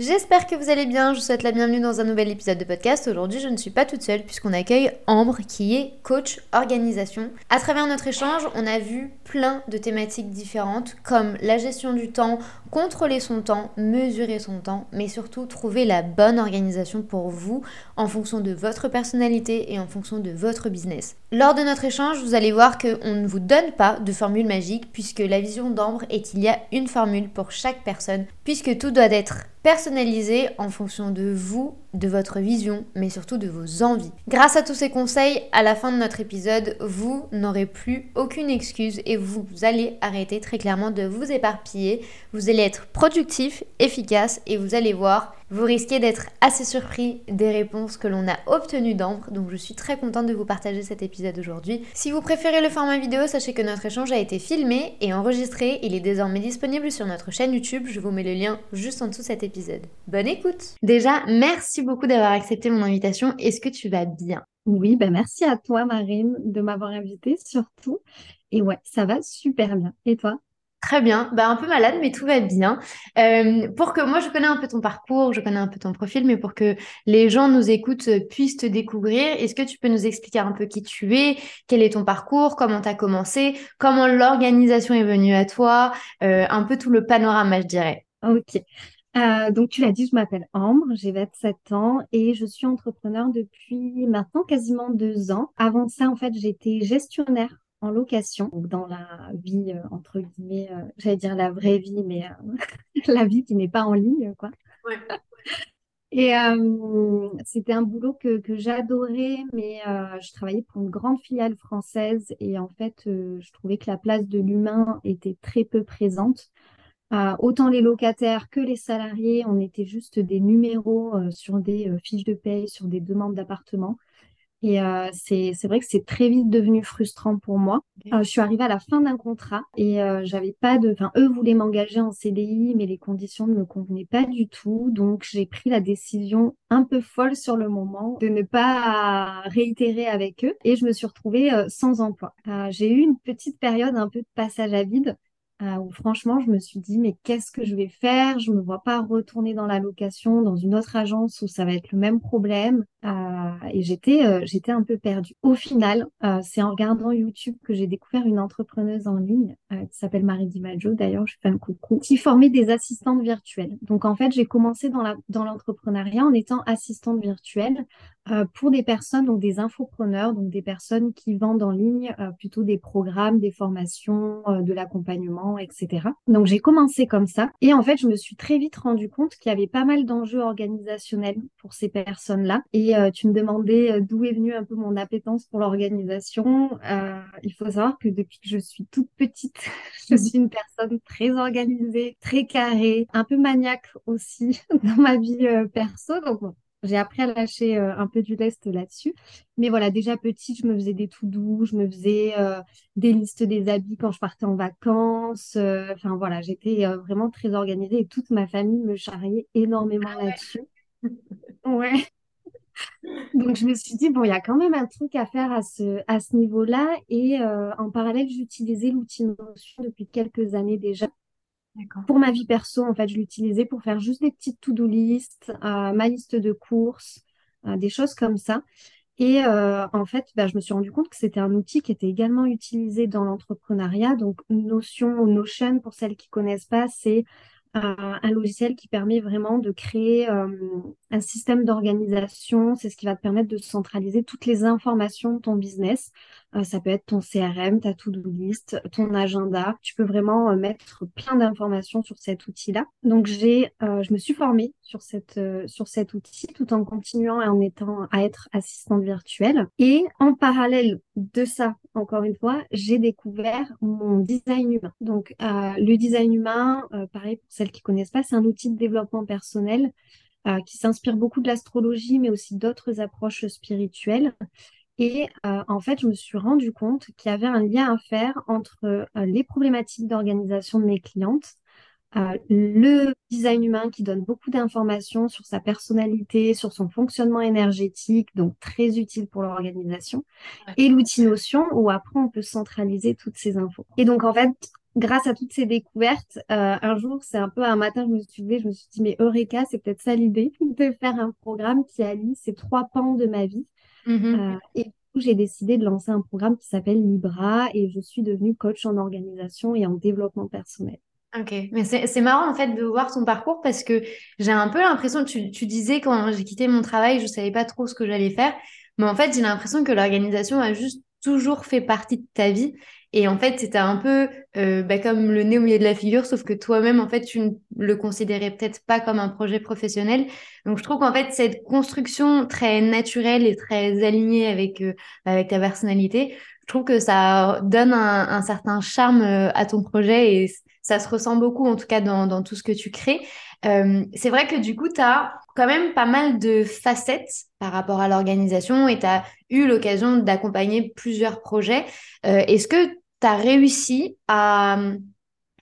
[0.00, 2.64] J'espère que vous allez bien, je vous souhaite la bienvenue dans un nouvel épisode de
[2.64, 3.06] podcast.
[3.06, 7.28] Aujourd'hui je ne suis pas toute seule puisqu'on accueille Ambre qui est coach organisation.
[7.50, 12.12] À travers notre échange on a vu plein de thématiques différentes comme la gestion du
[12.12, 12.38] temps,
[12.70, 17.62] contrôler son temps, mesurer son temps, mais surtout trouver la bonne organisation pour vous
[17.98, 21.16] en fonction de votre personnalité et en fonction de votre business.
[21.30, 24.90] Lors de notre échange, vous allez voir qu'on ne vous donne pas de formule magique
[24.92, 28.90] puisque la vision d'Ambre est qu'il y a une formule pour chaque personne puisque tout
[28.90, 34.12] doit être personnalisé en fonction de vous, de votre vision, mais surtout de vos envies.
[34.28, 38.50] Grâce à tous ces conseils, à la fin de notre épisode, vous n'aurez plus aucune
[38.50, 42.02] excuse et vous allez arrêter très clairement de vous éparpiller.
[42.32, 47.50] Vous allez être productif, efficace et vous allez voir, vous risquez d'être assez surpris des
[47.50, 51.02] réponses que l'on a obtenues d'Ambre, donc je suis très contente de vous partager cet
[51.02, 51.82] épisode aujourd'hui.
[51.92, 55.80] Si vous préférez le format vidéo, sachez que notre échange a été filmé et enregistré,
[55.82, 59.08] il est désormais disponible sur notre chaîne YouTube, je vous mets le lien juste en
[59.08, 59.86] dessous de cet épisode.
[60.06, 64.44] Bonne écoute Déjà, merci beaucoup d'avoir accepté mon invitation, est-ce que tu vas bien?
[64.66, 67.98] Oui, ben merci à toi Marine de m'avoir invitée surtout.
[68.52, 69.94] Et ouais, ça va super bien.
[70.06, 70.38] Et toi?
[70.80, 72.78] Très bien, bah, un peu malade, mais tout va bien.
[73.18, 75.92] Euh, pour que moi, je connais un peu ton parcours, je connais un peu ton
[75.92, 79.76] profil, mais pour que les gens nous écoutent, euh, puissent te découvrir, est-ce que tu
[79.78, 82.94] peux nous expliquer un peu qui tu es, quel est ton parcours, comment tu as
[82.94, 88.06] commencé, comment l'organisation est venue à toi, euh, un peu tout le panorama, je dirais?
[88.22, 88.62] Ok.
[89.14, 94.06] Donc, tu l'as dit, je m'appelle Ambre, j'ai 27 ans et je suis entrepreneur depuis
[94.06, 95.50] maintenant quasiment deux ans.
[95.56, 100.68] Avant ça, en fait, j'étais gestionnaire en location, donc dans la vie, euh, entre guillemets,
[100.70, 102.56] euh, j'allais dire la vraie vie, mais euh,
[103.06, 104.50] la vie qui n'est pas en ligne, quoi.
[106.12, 106.32] Et
[107.44, 109.80] c'était un boulot que, que j'adorais, mais
[110.20, 114.26] je travaillais pour une grande filiale française et en fait, je trouvais que la place
[114.26, 116.50] de l'humain était très peu présente.
[117.38, 122.34] Autant les locataires que les salariés, on était juste des numéros sur des fiches de
[122.34, 123.96] paye, sur des demandes d'appartement.
[124.62, 127.80] Et euh, c'est vrai que c'est très vite devenu frustrant pour moi.
[128.12, 130.92] Euh, je suis arrivée à la fin d'un contrat et euh, j'avais pas de.
[130.92, 134.90] Enfin, eux voulaient m'engager en CDI, mais les conditions ne me convenaient pas du tout.
[134.90, 140.06] Donc, j'ai pris la décision un peu folle sur le moment de ne pas réitérer
[140.06, 142.34] avec eux et je me suis retrouvée euh, sans emploi.
[142.46, 145.16] Euh, j'ai eu une petite période un peu de passage à vide
[145.62, 148.38] euh, où franchement, je me suis dit, mais qu'est-ce que je vais faire?
[148.38, 151.74] Je me vois pas retourner dans la location, dans une autre agence où ça va
[151.74, 152.84] être le même problème.
[153.04, 155.34] Euh, et j'étais, euh, j'étais un peu perdue.
[155.42, 156.06] Au final,
[156.42, 160.94] c'est en regardant YouTube que j'ai découvert une entrepreneuse en ligne qui s'appelle Marie DiMaggio.
[160.94, 161.98] D'ailleurs, je fais un coucou.
[161.98, 163.78] Qui formait des assistantes virtuelles.
[163.82, 167.86] Donc en fait, j'ai commencé dans la dans l'entrepreneuriat en étant assistante virtuelle
[168.54, 172.78] pour des personnes, donc des infopreneurs, donc des personnes qui vendent en ligne plutôt des
[172.78, 176.08] programmes, des formations, de l'accompagnement etc.
[176.26, 177.50] Donc j'ai commencé comme ça.
[177.60, 180.04] Et en fait, je me suis très vite rendu compte qu'il y avait pas mal
[180.04, 182.62] d'enjeux organisationnels pour ces personnes-là.
[182.72, 186.78] Et euh, tu me demandais euh, d'où est venue un peu mon appétence pour l'organisation.
[186.90, 189.58] Euh, il faut savoir que depuis que je suis toute petite,
[190.10, 195.46] je suis une personne très organisée, très carrée, un peu maniaque aussi dans ma vie
[195.72, 196.14] perso.
[196.82, 199.14] J'ai appris à lâcher euh, un peu du lest là-dessus.
[199.56, 202.60] Mais voilà, déjà petite, je me faisais des tout doux, je me faisais euh,
[202.96, 205.56] des listes des habits quand je partais en vacances.
[205.56, 210.24] Euh, enfin voilà, j'étais vraiment très organisée et toute ma famille me charriait énormément ah
[210.24, 210.62] là-dessus.
[211.66, 212.06] ouais.
[213.34, 215.52] Donc je me suis dit, bon, il y a quand même un truc à faire
[215.52, 216.96] à ce, à ce niveau-là.
[217.10, 217.38] Et
[217.78, 221.08] en parallèle, j'utilisais l'outil Notion depuis quelques années déjà.
[222.06, 225.52] Pour ma vie perso, en fait, je l'utilisais pour faire juste des petites to-do list,
[225.62, 227.20] euh, ma liste de courses,
[227.66, 228.62] euh, des choses comme ça.
[229.18, 231.92] Et euh, en fait, bah, je me suis rendu compte que c'était un outil qui
[231.92, 234.16] était également utilisé dans l'entrepreneuriat.
[234.16, 237.24] Donc, Notion ou Notion, pour celles qui connaissent pas, c'est
[237.72, 242.74] un logiciel qui permet vraiment de créer un système d'organisation.
[242.74, 246.10] C'est ce qui va te permettre de centraliser toutes les informations de ton business.
[246.56, 249.76] Euh, ça peut être ton CRM, ta to-do list, ton agenda.
[249.82, 252.86] Tu peux vraiment euh, mettre plein d'informations sur cet outil-là.
[253.02, 257.40] Donc j'ai, euh, je me suis formée sur cette sur cet outil tout en continuant
[257.40, 259.68] et en étant à être assistante virtuelle.
[259.78, 264.92] Et en parallèle de ça, encore une fois, j'ai découvert mon design humain.
[265.00, 266.82] Donc le design humain,
[267.12, 269.92] pareil pour celles qui connaissent pas, c'est un outil de développement personnel
[270.66, 274.34] qui s'inspire beaucoup de l'astrologie, mais aussi d'autres approches spirituelles
[275.00, 278.42] Et en fait, je me suis rendu compte qu'il y avait un lien à faire
[278.46, 281.56] entre les problématiques d'organisation de mes clientes
[282.14, 288.58] le design humain qui donne beaucoup d'informations sur sa personnalité, sur son fonctionnement énergétique, donc
[288.60, 290.24] très utile pour l'organisation,
[290.76, 293.86] et l'outil Notion où après on peut centraliser toutes ces infos.
[293.96, 294.50] Et donc en fait,
[294.96, 298.20] grâce à toutes ces découvertes, euh, un jour, c'est un peu un matin, je me
[298.20, 301.32] suis levée, je me suis dit, mais Eureka, c'est peut-être ça l'idée, de faire un
[301.42, 303.66] programme qui allie ces trois pans de ma vie.
[304.06, 307.90] Mmh euh, et du coup, j'ai décidé de lancer un programme qui s'appelle Libra et
[307.90, 310.98] je suis devenue coach en organisation et en développement personnel.
[311.38, 314.02] Ok, mais c'est marrant en fait de voir ton parcours parce que
[314.40, 317.64] j'ai un peu l'impression, tu, tu disais quand j'ai quitté mon travail, je savais pas
[317.64, 318.52] trop ce que j'allais faire,
[318.98, 322.74] mais en fait j'ai l'impression que l'organisation a juste toujours fait partie de ta vie
[323.12, 325.94] et en fait c'était un peu euh, bah, comme le nez au milieu de la
[325.94, 329.60] figure, sauf que toi-même en fait tu ne le considérais peut-être pas comme un projet
[329.60, 330.26] professionnel.
[330.66, 335.48] Donc je trouve qu'en fait cette construction très naturelle et très alignée avec euh, avec
[335.48, 340.34] ta personnalité, je trouve que ça donne un, un certain charme euh, à ton projet
[340.34, 340.50] et
[340.82, 343.20] ça se ressent beaucoup, en tout cas, dans, tout ce que tu crées.
[343.64, 347.72] Euh, c'est vrai que du coup, tu as quand même pas mal de facettes par
[347.72, 351.84] rapport à l'organisation et tu as eu l'occasion d'accompagner plusieurs projets.
[352.24, 354.78] Euh, est-ce que tu as réussi à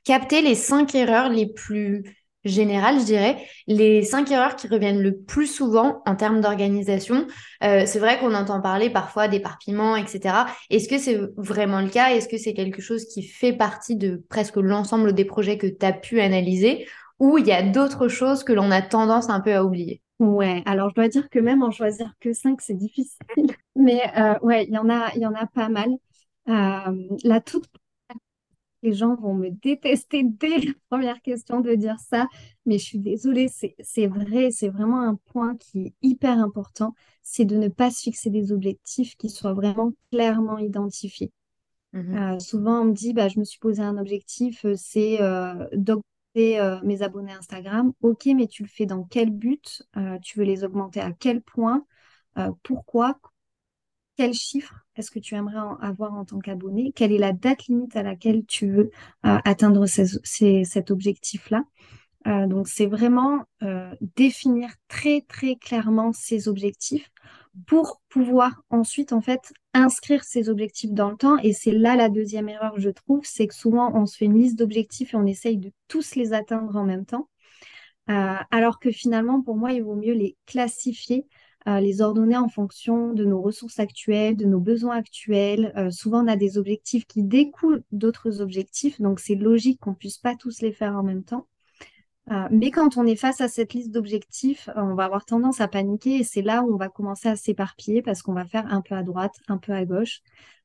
[0.04, 2.04] capter les cinq erreurs les plus
[2.44, 7.26] générale, je dirais, les cinq erreurs qui reviennent le plus souvent en termes d'organisation.
[7.62, 10.46] Euh, c'est vrai qu'on entend parler parfois d'éparpillement, etc.
[10.70, 12.10] Est-ce que c'est vraiment le cas?
[12.10, 15.84] Est-ce que c'est quelque chose qui fait partie de presque l'ensemble des projets que tu
[15.84, 16.86] as pu analyser?
[17.18, 20.00] Ou il y a d'autres choses que l'on a tendance un peu à oublier?
[20.20, 23.18] Ouais, alors je dois dire que même en choisir que cinq, c'est difficile.
[23.76, 25.88] Mais euh, ouais, il y en a, il y en a pas mal.
[26.48, 27.68] Euh, la toute
[28.82, 32.28] les gens vont me détester dès la première question de dire ça,
[32.66, 37.44] mais je suis désolée, c'est vrai, c'est vraiment un point qui est hyper important, c'est
[37.44, 41.32] de ne pas se fixer des objectifs qui soient vraiment clairement identifiés.
[41.94, 45.20] Mmh euh, souvent, on me dit, bah, je me suis posé un objectif, euh, c'est
[45.22, 46.04] euh, d'augmenter
[46.84, 47.92] mes abonnés Instagram.
[48.00, 49.82] Ok, mais tu le fais dans quel but?
[50.22, 51.84] Tu veux les augmenter à quel point?
[52.62, 53.18] Pourquoi?
[54.18, 56.92] Quel chiffre est-ce que tu aimerais avoir en tant qu'abonné?
[56.92, 58.90] Quelle est la date limite à laquelle tu veux
[59.24, 61.62] euh, atteindre cet objectif-là?
[62.26, 67.08] Euh, Donc, c'est vraiment euh, définir très, très clairement ces objectifs
[67.68, 71.38] pour pouvoir ensuite, en fait, inscrire ces objectifs dans le temps.
[71.44, 74.40] Et c'est là la deuxième erreur, je trouve, c'est que souvent, on se fait une
[74.40, 77.28] liste d'objectifs et on essaye de tous les atteindre en même temps.
[78.08, 81.26] alors que finalement, pour moi, il vaut mieux les classifier
[81.80, 85.72] les ordonner en fonction de nos ressources actuelles, de nos besoins actuels.
[85.76, 90.18] Euh, souvent, on a des objectifs qui découlent d'autres objectifs, donc c'est logique qu'on puisse
[90.18, 91.46] pas tous les faire en même temps.
[92.30, 95.68] Euh, mais quand on est face à cette liste d'objectifs, on va avoir tendance à
[95.68, 98.82] paniquer et c'est là où on va commencer à s'éparpiller parce qu'on va faire un
[98.82, 100.20] peu à droite, un peu à gauche.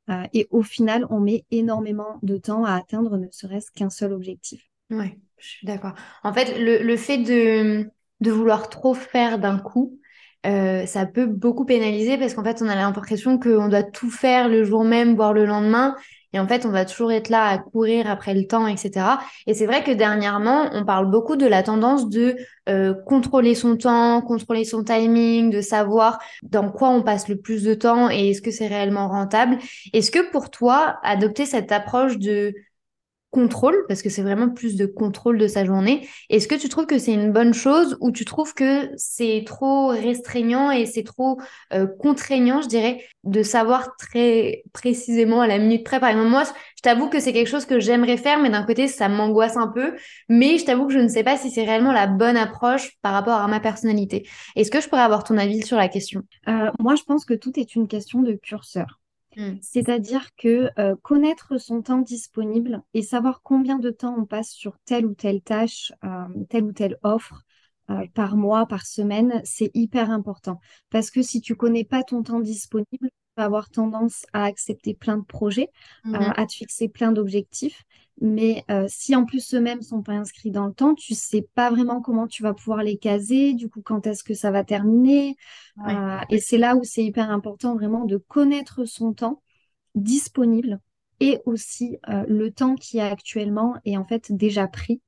[0.10, 4.12] Euh, et au final, on met énormément de temps à atteindre ne serait-ce qu'un seul
[4.12, 4.70] objectif.
[4.90, 5.94] Oui, je suis d'accord.
[6.24, 9.98] En fait, le, fait de vouloir trop faire d'un coup,
[10.46, 14.50] euh, ça peut beaucoup pénaliser parce qu'en fait, on a l'impression qu'on doit tout faire
[14.50, 15.96] le jour même, voire le lendemain.
[16.34, 19.06] Et en fait, on va toujours être là à courir après le temps, etc.
[19.46, 22.36] Et c'est vrai que dernièrement, on parle beaucoup de la tendance de
[22.70, 27.64] euh, contrôler son temps, contrôler son timing, de savoir dans quoi on passe le plus
[27.64, 29.60] de temps et est-ce que c'est réellement rentable.
[29.94, 32.56] Est-ce que pour toi, adopter cette approche de
[33.34, 36.08] contrôle, parce que c'est vraiment plus de contrôle de sa journée.
[36.30, 39.88] Est-ce que tu trouves que c'est une bonne chose ou tu trouves que c'est trop
[39.88, 41.40] restreignant et c'est trop
[41.74, 46.00] euh, contraignant, je dirais, de savoir très précisément à la minute près?
[46.00, 48.88] Par exemple, moi, je t'avoue que c'est quelque chose que j'aimerais faire, mais d'un côté,
[48.88, 49.96] ça m'angoisse un peu.
[50.30, 53.14] Mais je t'avoue que je ne sais pas si c'est réellement la bonne approche par
[53.14, 54.28] rapport à ma personnalité.
[54.56, 56.22] Est-ce que je pourrais avoir ton avis sur la question?
[56.48, 59.00] Euh, Moi, je pense que tout est une question de curseur.
[59.36, 59.54] Mm.
[59.62, 64.78] C'est-à-dire que euh, connaître son temps disponible et savoir combien de temps on passe sur
[64.86, 67.44] telle ou telle tâche, euh, telle ou telle offre
[67.90, 70.60] euh, par mois, par semaine, c'est hyper important.
[70.90, 75.18] Parce que si tu connais pas ton temps disponible, vas avoir tendance à accepter plein
[75.18, 75.70] de projets,
[76.06, 76.34] mm-hmm.
[76.38, 77.84] à te fixer plein d'objectifs.
[78.22, 81.70] Mais euh, si en plus ceux-mêmes sont pas inscrits dans le temps, tu sais pas
[81.70, 85.36] vraiment comment tu vas pouvoir les caser, du coup quand est-ce que ça va terminer?
[85.88, 89.42] Euh, et c'est là où c'est hyper important vraiment de connaître son temps
[89.96, 90.80] disponible
[91.20, 95.02] et aussi euh, le temps qui est actuellement est en fait déjà pris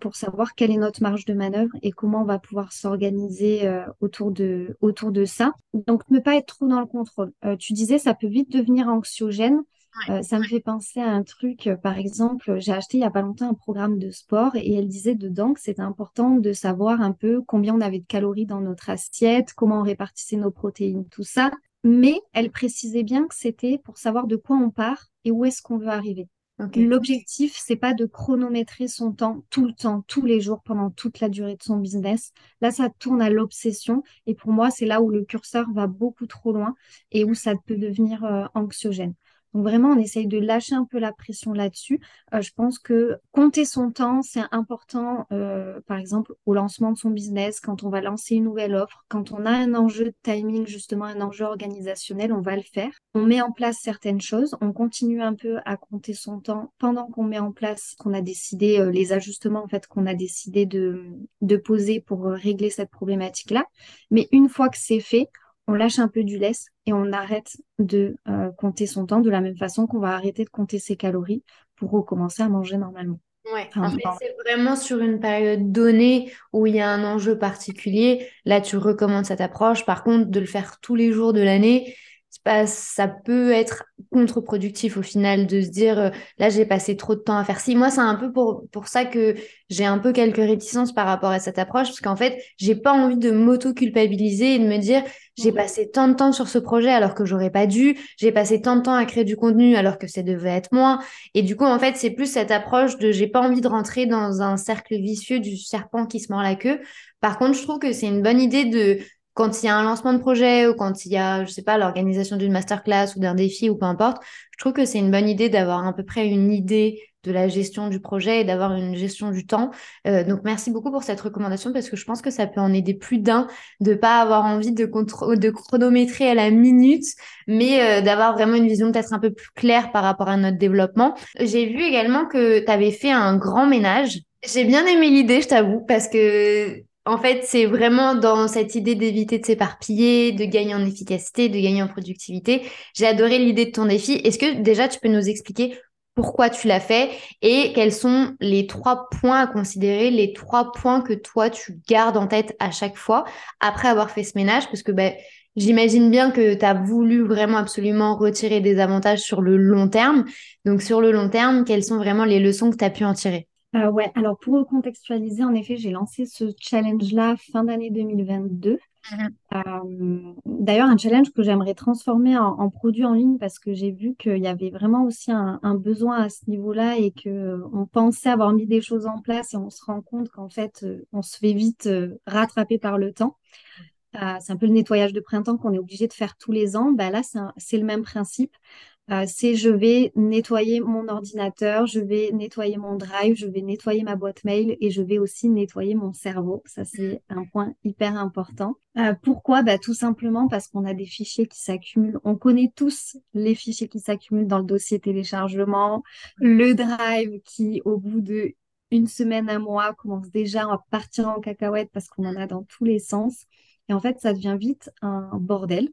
[0.00, 3.68] pour savoir quelle est notre marge de manœuvre et comment on va pouvoir s'organiser
[3.98, 5.54] autour, de, autour de ça.
[5.74, 7.32] Donc ne pas être trop dans le contrôle.
[7.58, 9.60] tu disais ça peut vite devenir anxiogène.
[10.08, 13.06] Euh, ça me fait penser à un truc, euh, par exemple, j'ai acheté il n'y
[13.06, 16.52] a pas longtemps un programme de sport et elle disait dedans que c'était important de
[16.52, 20.50] savoir un peu combien on avait de calories dans notre assiette, comment on répartissait nos
[20.50, 21.50] protéines, tout ça.
[21.84, 25.60] mais elle précisait bien que c'était pour savoir de quoi on part et où est-ce
[25.62, 26.28] qu'on veut arriver.
[26.76, 31.18] L'objectif, c'est pas de chronométrer son temps tout le temps, tous les jours, pendant toute
[31.20, 32.32] la durée de son business.
[32.60, 34.02] Là, ça tourne à l'obsession.
[34.26, 36.74] Et pour moi, c'est là où le curseur va beaucoup trop loin
[37.10, 39.14] et où ça peut devenir euh, anxiogène.
[39.54, 42.00] Donc vraiment, on essaye de lâcher un peu la pression là-dessus.
[42.34, 46.98] Euh, je pense que compter son temps, c'est important, euh, par exemple, au lancement de
[46.98, 50.14] son business, quand on va lancer une nouvelle offre, quand on a un enjeu de
[50.22, 52.90] timing, justement, un enjeu organisationnel, on va le faire.
[53.14, 57.06] On met en place certaines choses, on continue un peu à compter son temps pendant
[57.06, 60.64] qu'on met en place, qu'on a décidé, euh, les ajustements, en fait, qu'on a décidé
[60.64, 61.04] de,
[61.42, 63.66] de poser pour régler cette problématique-là.
[64.10, 65.28] Mais une fois que c'est fait,
[65.66, 69.30] on lâche un peu du laisse et on arrête de euh, compter son temps de
[69.30, 71.42] la même façon qu'on va arrêter de compter ses calories
[71.76, 73.20] pour recommencer à manger normalement.
[73.52, 77.36] Ouais, en fait, c'est vraiment sur une période donnée où il y a un enjeu
[77.36, 78.28] particulier.
[78.44, 79.84] Là, tu recommences cette approche.
[79.84, 81.96] Par contre, de le faire tous les jours de l'année,
[82.40, 87.14] pas, ça peut être contre-productif au final de se dire euh, là j'ai passé trop
[87.14, 87.76] de temps à faire ci.
[87.76, 89.34] Moi c'est un peu pour, pour ça que
[89.70, 92.92] j'ai un peu quelques réticences par rapport à cette approche parce qu'en fait j'ai pas
[92.92, 95.02] envie de m'auto-culpabiliser et de me dire
[95.36, 98.60] j'ai passé tant de temps sur ce projet alors que j'aurais pas dû, j'ai passé
[98.60, 101.00] tant de temps à créer du contenu alors que ça devait être moins.
[101.34, 104.06] Et du coup en fait c'est plus cette approche de j'ai pas envie de rentrer
[104.06, 106.80] dans un cercle vicieux du serpent qui se mord la queue.
[107.20, 108.98] Par contre je trouve que c'est une bonne idée de
[109.34, 111.62] quand il y a un lancement de projet ou quand il y a, je sais
[111.62, 114.22] pas, l'organisation d'une masterclass ou d'un défi ou peu importe,
[114.52, 117.48] je trouve que c'est une bonne idée d'avoir à peu près une idée de la
[117.48, 119.70] gestion du projet et d'avoir une gestion du temps.
[120.06, 122.72] Euh, donc merci beaucoup pour cette recommandation parce que je pense que ça peut en
[122.72, 123.46] aider plus d'un
[123.80, 127.04] de pas avoir envie de, de chronométrer à la minute,
[127.46, 130.58] mais euh, d'avoir vraiment une vision peut-être un peu plus claire par rapport à notre
[130.58, 131.14] développement.
[131.38, 134.18] J'ai vu également que tu avais fait un grand ménage.
[134.44, 138.94] J'ai bien aimé l'idée, je t'avoue, parce que en fait, c'est vraiment dans cette idée
[138.94, 142.62] d'éviter de s'éparpiller, de gagner en efficacité, de gagner en productivité.
[142.94, 144.12] J'ai adoré l'idée de ton défi.
[144.12, 145.76] Est-ce que déjà tu peux nous expliquer
[146.14, 151.00] pourquoi tu l'as fait et quels sont les trois points à considérer, les trois points
[151.00, 153.24] que toi tu gardes en tête à chaque fois
[153.60, 154.66] après avoir fait ce ménage?
[154.66, 155.14] Parce que ben,
[155.56, 160.24] j'imagine bien que tu as voulu vraiment absolument retirer des avantages sur le long terme.
[160.64, 163.14] Donc sur le long terme, quelles sont vraiment les leçons que tu as pu en
[163.14, 163.48] tirer?
[163.74, 168.78] Euh, ouais, alors pour recontextualiser, en effet, j'ai lancé ce challenge-là fin d'année 2022.
[169.10, 169.30] Mhm.
[169.54, 174.14] Euh, d'ailleurs, un challenge que j'aimerais transformer en, produit en ligne parce que j'ai vu
[174.16, 178.66] qu'il y avait vraiment aussi un, besoin à ce niveau-là et qu'on pensait avoir mis
[178.66, 181.54] des choses en place et on se rend compte qu'en fait, euh, on se fait
[181.54, 181.88] vite
[182.26, 183.38] rattraper par le temps.
[184.12, 186.92] c'est un peu le nettoyage de printemps qu'on est obligé de faire tous les ans.
[186.92, 187.22] Bah, là,
[187.56, 188.54] c'est le même principe.
[189.10, 194.04] Euh, c'est je vais nettoyer mon ordinateur, je vais nettoyer mon drive, je vais nettoyer
[194.04, 196.62] ma boîte mail et je vais aussi nettoyer mon cerveau.
[196.66, 198.76] Ça, c'est un point hyper important.
[198.96, 199.62] Euh, pourquoi?
[199.62, 202.20] Bah, Tout simplement parce qu'on a des fichiers qui s'accumulent.
[202.22, 206.04] On connaît tous les fichiers qui s'accumulent dans le dossier téléchargement,
[206.36, 208.54] le drive qui, au bout de
[208.92, 212.62] une semaine, un mois, commence déjà à partir en cacahuète parce qu'on en a dans
[212.62, 213.46] tous les sens.
[213.88, 215.88] Et en fait, ça devient vite un bordel.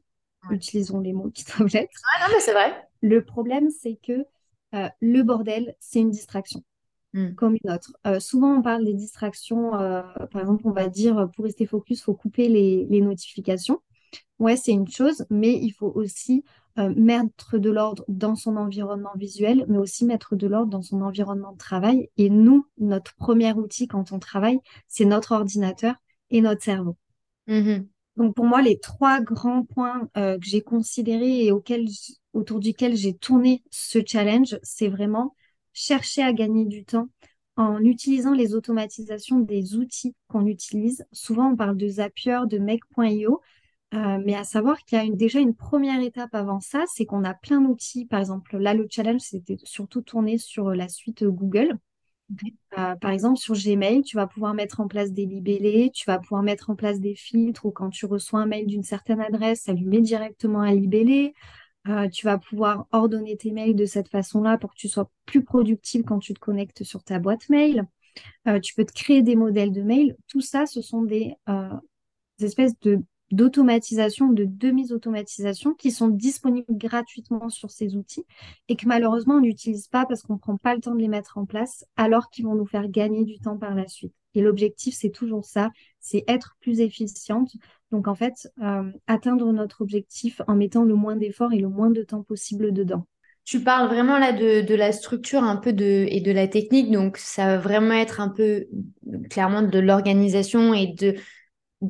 [0.50, 1.98] Utilisons les mots qui doivent être.
[2.14, 2.89] Ah non, mais c'est vrai.
[3.02, 4.24] Le problème, c'est que
[4.74, 6.62] euh, le bordel, c'est une distraction.
[7.12, 7.34] Hmm.
[7.34, 7.92] comme une autre.
[8.06, 9.74] Euh, souvent, on parle des distractions.
[9.74, 13.80] Euh, par exemple, on va dire pour rester focus, il faut couper les, notifications.
[14.38, 16.44] Ouais, c'est une chose, mais il faut aussi
[16.96, 21.52] mettre de l'ordre dans son environnement visuel, mais aussi mettre de l'ordre dans son environnement
[21.52, 22.08] de travail.
[22.16, 25.96] Et nous, notre premier outil quand on travaille, c'est notre ordinateur
[26.30, 26.96] et notre cerveau.
[27.48, 27.86] Mm-hmm.
[28.16, 31.88] Donc pour moi, les trois grands points que j'ai considérés et auxquels
[32.32, 35.34] autour duquel j'ai tourné ce challenge, c'est vraiment
[35.72, 37.08] chercher à gagner du temps
[37.56, 41.04] en utilisant les automatisations des outils qu'on utilise.
[41.12, 43.40] Souvent, on parle de Zapier, de Make.io,
[43.92, 47.24] euh, mais à savoir qu'il y a déjà une première étape avant ça, c'est qu'on
[47.24, 48.06] a plein d'outils.
[48.06, 51.78] Par exemple, là, le challenge, c'était surtout tourné sur la suite Google.
[52.78, 56.18] Euh, par exemple, sur Gmail, tu vas pouvoir mettre en place des libellés, tu vas
[56.18, 59.62] pouvoir mettre en place des filtres ou quand tu reçois un mail d'une certaine adresse,
[59.62, 61.34] ça lui met directement un libellé.
[61.88, 65.42] Euh, tu vas pouvoir ordonner tes mails de cette façon-là pour que tu sois plus
[65.42, 67.86] productif quand tu te connectes sur ta boîte mail.
[68.48, 70.16] Euh, tu peux te créer des modèles de mail.
[70.28, 71.68] Tout ça, ce sont des, euh,
[72.40, 78.24] espèces de d'automatisation, de demi-automatisation qui sont disponibles gratuitement sur ces outils
[78.68, 81.06] et que malheureusement on n'utilise pas parce qu'on ne prend pas le temps de les
[81.06, 84.19] mettre en place alors qu'ils vont nous faire gagner du temps par la suite.
[84.34, 87.52] Et l'objectif, c'est toujours ça, c'est être plus efficiente,
[87.90, 91.90] donc en fait, euh, atteindre notre objectif en mettant le moins d'efforts et le moins
[91.90, 93.06] de temps possible dedans.
[93.44, 97.16] Tu parles vraiment là de, la structure un peu de, et de la technique, donc
[97.16, 98.66] ça va vraiment être un peu
[99.28, 101.16] clairement de l'organisation et de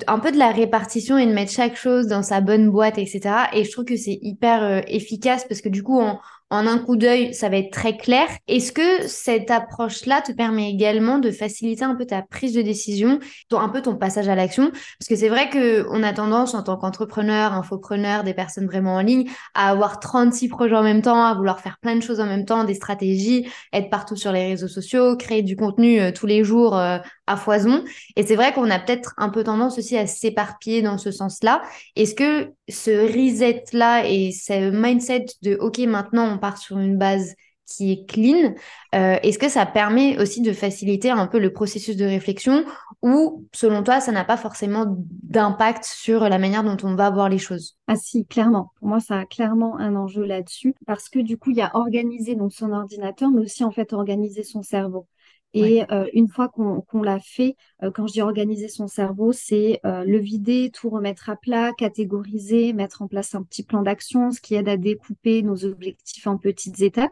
[0.07, 3.49] un peu de la répartition et de mettre chaque chose dans sa bonne boîte, etc.
[3.53, 6.78] Et je trouve que c'est hyper euh, efficace parce que du coup, en, en un
[6.78, 8.26] coup d'œil, ça va être très clair.
[8.49, 13.21] Est-ce que cette approche-là te permet également de faciliter un peu ta prise de décision,
[13.49, 14.71] ton, un peu ton passage à l'action?
[14.71, 18.95] Parce que c'est vrai que on a tendance en tant qu'entrepreneur, infopreneur, des personnes vraiment
[18.95, 22.21] en ligne, à avoir 36 projets en même temps, à vouloir faire plein de choses
[22.21, 26.11] en même temps, des stratégies, être partout sur les réseaux sociaux, créer du contenu euh,
[26.11, 27.85] tous les jours euh, à foison.
[28.16, 31.62] Et c'est vrai qu'on a peut-être un peu tendance aussi à s'éparpiller dans ce sens-là.
[31.95, 37.35] Est-ce que ce reset-là et ce mindset de OK, maintenant on part sur une base
[37.67, 38.55] qui est clean,
[38.95, 42.65] euh, est-ce que ça permet aussi de faciliter un peu le processus de réflexion
[43.03, 44.85] ou, selon toi, ça n'a pas forcément
[45.23, 47.79] d'impact sur la manière dont on va voir les choses?
[47.87, 48.73] Ah si, clairement.
[48.79, 51.71] Pour moi, ça a clairement un enjeu là-dessus parce que du coup, il y a
[51.75, 55.07] organiser donc son ordinateur, mais aussi en fait organiser son cerveau.
[55.52, 59.80] Et euh, une fois qu'on l'a fait, euh, quand je dis organiser son cerveau, c'est
[59.85, 64.30] euh, le vider, tout remettre à plat, catégoriser, mettre en place un petit plan d'action,
[64.30, 67.11] ce qui aide à découper nos objectifs en petites étapes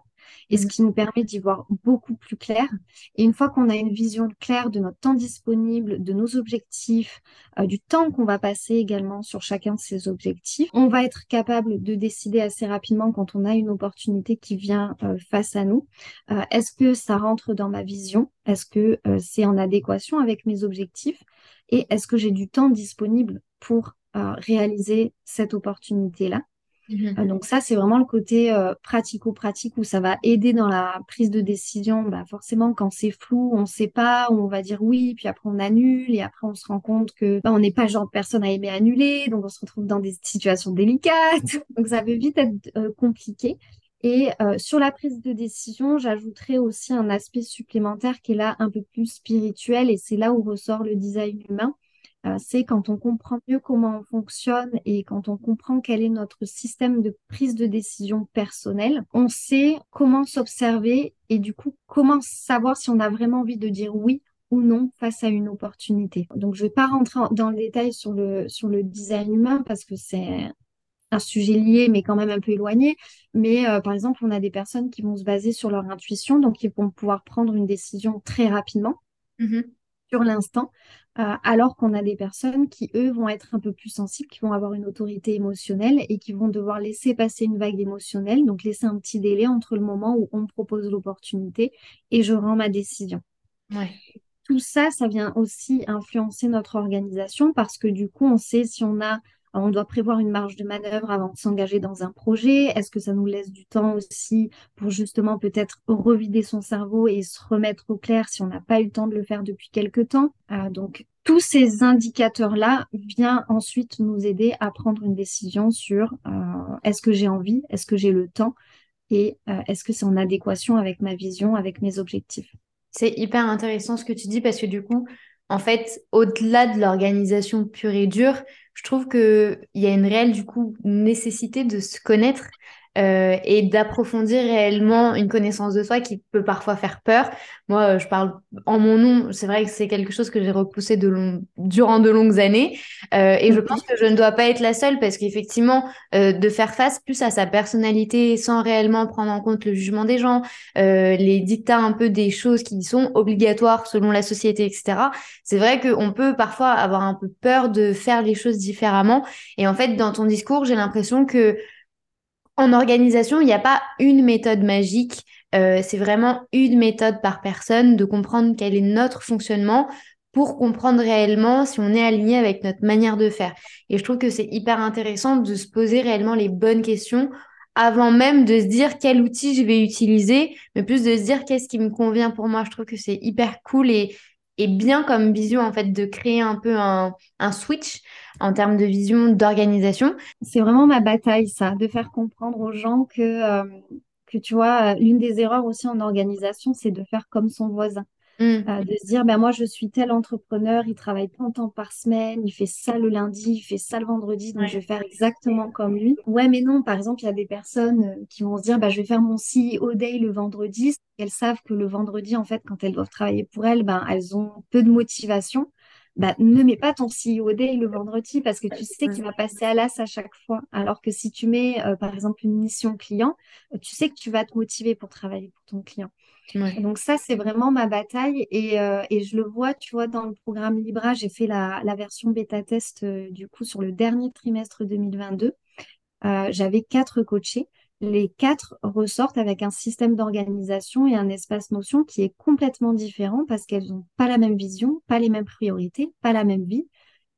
[0.51, 0.69] et ce mm.
[0.69, 2.69] qui nous permet d'y voir beaucoup plus clair.
[3.17, 7.21] Et une fois qu'on a une vision claire de notre temps disponible, de nos objectifs,
[7.59, 11.27] euh, du temps qu'on va passer également sur chacun de ces objectifs, on va être
[11.29, 15.65] capable de décider assez rapidement quand on a une opportunité qui vient euh, face à
[15.65, 15.87] nous.
[16.31, 18.31] Euh, est-ce que ça rentre dans ma vision?
[18.47, 21.23] Est-ce que c'est en adéquation avec mes objectifs?
[21.69, 26.43] Et est-ce que j'ai du temps disponible pour réaliser cette opportunité-là?
[26.88, 27.14] Mhm.
[27.18, 31.00] Euh, donc ça, c'est vraiment le côté euh, pratico-pratique où ça va aider dans la
[31.07, 32.02] prise de décision.
[32.02, 35.49] Bah, forcément, quand c'est flou, on ne sait pas, on va dire oui, puis après
[35.49, 38.07] on annule, et après on se rend compte que bah, on n'est pas le genre
[38.07, 41.12] de personne à aimer annuler, donc on se retrouve dans des situations délicates.
[41.76, 43.59] Donc ça peut vite être euh, compliqué.
[44.02, 44.28] Et
[44.59, 48.80] sur la prise de décision, j'ajouterais aussi un aspect supplémentaire qui est là un peu
[48.92, 51.75] plus spirituel, et c'est là où ressort le design humain.
[52.29, 56.09] Euh, c'est quand on comprend mieux comment on fonctionne et quand on comprend quel est
[56.09, 62.21] notre système de prise de décision personnelle, on sait comment s'observer et du coup comment
[62.21, 66.27] savoir si on a vraiment envie de dire oui ou non face à une opportunité.
[66.35, 69.62] Donc je ne vais pas rentrer dans le détail sur le, sur le design humain
[69.67, 70.51] parce que c'est
[71.11, 72.97] un sujet lié mais quand même un peu éloigné.
[73.35, 76.38] Mais euh, par exemple, on a des personnes qui vont se baser sur leur intuition,
[76.38, 78.97] donc ils vont pouvoir prendre une décision très rapidement.
[79.38, 79.61] Mmh
[80.09, 80.71] sur l'instant,
[81.18, 84.40] euh, alors qu'on a des personnes qui, eux, vont être un peu plus sensibles, qui
[84.40, 88.62] vont avoir une autorité émotionnelle et qui vont devoir laisser passer une vague émotionnelle, donc
[88.62, 91.73] laisser un petit délai entre le moment où on me propose l'opportunité
[92.11, 93.21] et je rends ma décision.
[94.44, 98.83] Tout ça, ça vient aussi influencer notre organisation parce que du coup, on sait si
[98.85, 99.21] on a
[99.61, 102.66] on doit prévoir une marge de manœuvre avant de s'engager dans un projet.
[102.77, 107.23] Est-ce que ça nous laisse du temps aussi pour justement peut-être revider son cerveau et
[107.23, 109.68] se remettre au clair si on n'a pas eu le temps de le faire depuis
[109.71, 110.35] quelque temps?
[110.51, 116.31] Euh, Donc tous ces indicateurs-là viennent ensuite nous aider à prendre une décision sur euh,
[116.85, 118.55] est-ce que j'ai envie, est-ce que j'ai le temps
[119.11, 122.55] et euh, est-ce que c'est en adéquation avec ma vision, avec mes objectifs?
[122.90, 125.07] C'est hyper intéressant ce que tu dis parce que du coup,
[125.49, 128.43] en fait, au-delà de l'organisation pure et dure,
[128.75, 132.45] je trouve qu'il y a une réelle, du coup, nécessité de se connaître
[132.99, 137.31] euh, et d'approfondir réellement une connaissance de soi qui peut parfois faire peur.
[137.69, 138.35] Moi, euh, je parle
[138.67, 141.43] en mon nom, c'est vrai que c'est quelque chose que j'ai repoussé de long...
[141.57, 142.79] durant de longues années
[143.15, 146.49] euh, et je pense que je ne dois pas être la seule parce qu'effectivement, de
[146.49, 150.43] faire face plus à sa personnalité sans réellement prendre en compte le jugement des gens,
[150.75, 155.11] les dictats un peu des choses qui sont obligatoires selon la société, etc.
[155.45, 159.25] C'est vrai qu'on peut parfois avoir un peu peur de faire les choses différemment
[159.57, 161.59] et en fait, dans ton discours, j'ai l'impression que
[162.59, 165.25] en organisation, il n'y a pas une méthode magique.
[165.55, 169.88] Euh, c'est vraiment une méthode par personne de comprendre quel est notre fonctionnement
[170.33, 173.55] pour comprendre réellement si on est aligné avec notre manière de faire.
[173.88, 177.31] Et je trouve que c'est hyper intéressant de se poser réellement les bonnes questions
[177.77, 181.44] avant même de se dire quel outil je vais utiliser, mais plus de se dire
[181.44, 182.64] qu'est-ce qui me convient pour moi.
[182.64, 184.16] Je trouve que c'est hyper cool et,
[184.59, 188.03] bien comme vision en fait de créer un peu un switch
[188.40, 190.14] en termes de vision d'organisation.
[190.42, 193.64] C'est vraiment ma bataille ça, de faire comprendre aux gens que euh,
[194.27, 198.05] que tu vois l'une des erreurs aussi en organisation, c'est de faire comme son voisin.
[198.38, 198.68] Mm.
[198.68, 201.68] Euh, de se dire, ben moi, je suis tel entrepreneur, il travaille tant de temps
[201.68, 204.85] par semaine, il fait ça le lundi, il fait ça le vendredi, donc je vais
[204.85, 206.16] faire exactement comme lui.
[206.27, 208.79] Ouais, mais non, par exemple, il y a des personnes euh, qui vont se dire,
[208.79, 210.94] ben, je vais faire mon CEO Day le vendredi.
[211.18, 214.37] Elles savent que le vendredi, en fait, quand elles doivent travailler pour elles, ben, elles
[214.37, 215.72] ont peu de motivation.
[216.18, 219.33] Bah, ne mets pas ton CEO Day le vendredi parce que tu sais qu'il va
[219.33, 220.61] passer à l'as à chaque fois.
[220.72, 223.37] Alors que si tu mets, euh, par exemple, une mission client,
[223.72, 226.11] euh, tu sais que tu vas te motiver pour travailler pour ton client.
[226.81, 230.24] Donc ça, c'est vraiment ma bataille et, euh, et, je le vois, tu vois, dans
[230.24, 234.33] le programme Libra, j'ai fait la, la, version bêta test du coup sur le dernier
[234.33, 235.52] trimestre 2022.
[236.22, 237.68] J'avais quatre coachés
[238.01, 243.45] les quatre ressortent avec un système d'organisation et un espace notion qui est complètement différent
[243.47, 246.89] parce qu'elles n'ont pas la même vision, pas les mêmes priorités, pas la même vie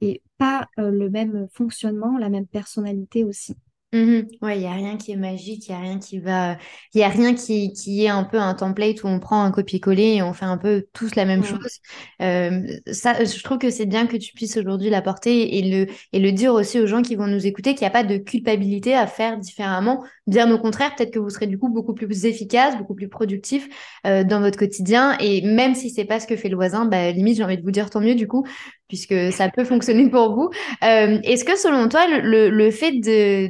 [0.01, 3.57] et pas euh, le même fonctionnement, la même personnalité aussi.
[3.93, 6.57] Mmh ouais, il n'y a rien qui est magique, il n'y a rien qui va.
[6.95, 9.51] Il y a rien qui, qui est un peu un template où on prend un
[9.51, 11.81] copier-coller et on fait un peu tous la même chose.
[12.23, 16.21] Euh, ça, je trouve que c'est bien que tu puisses aujourd'hui l'apporter et le, et
[16.21, 18.95] le dire aussi aux gens qui vont nous écouter qu'il n'y a pas de culpabilité
[18.95, 20.05] à faire différemment.
[20.29, 23.69] Bien au contraire, peut-être que vous serez du coup beaucoup plus efficace, beaucoup plus productif
[24.07, 25.17] euh, dans votre quotidien.
[25.19, 27.63] Et même si c'est pas ce que fait le voisin, bah, limite, j'ai envie de
[27.63, 28.47] vous dire tant mieux du coup,
[28.91, 30.51] puisque ça peut fonctionner pour vous.
[30.83, 32.93] Euh, Est-ce que selon toi, le, fait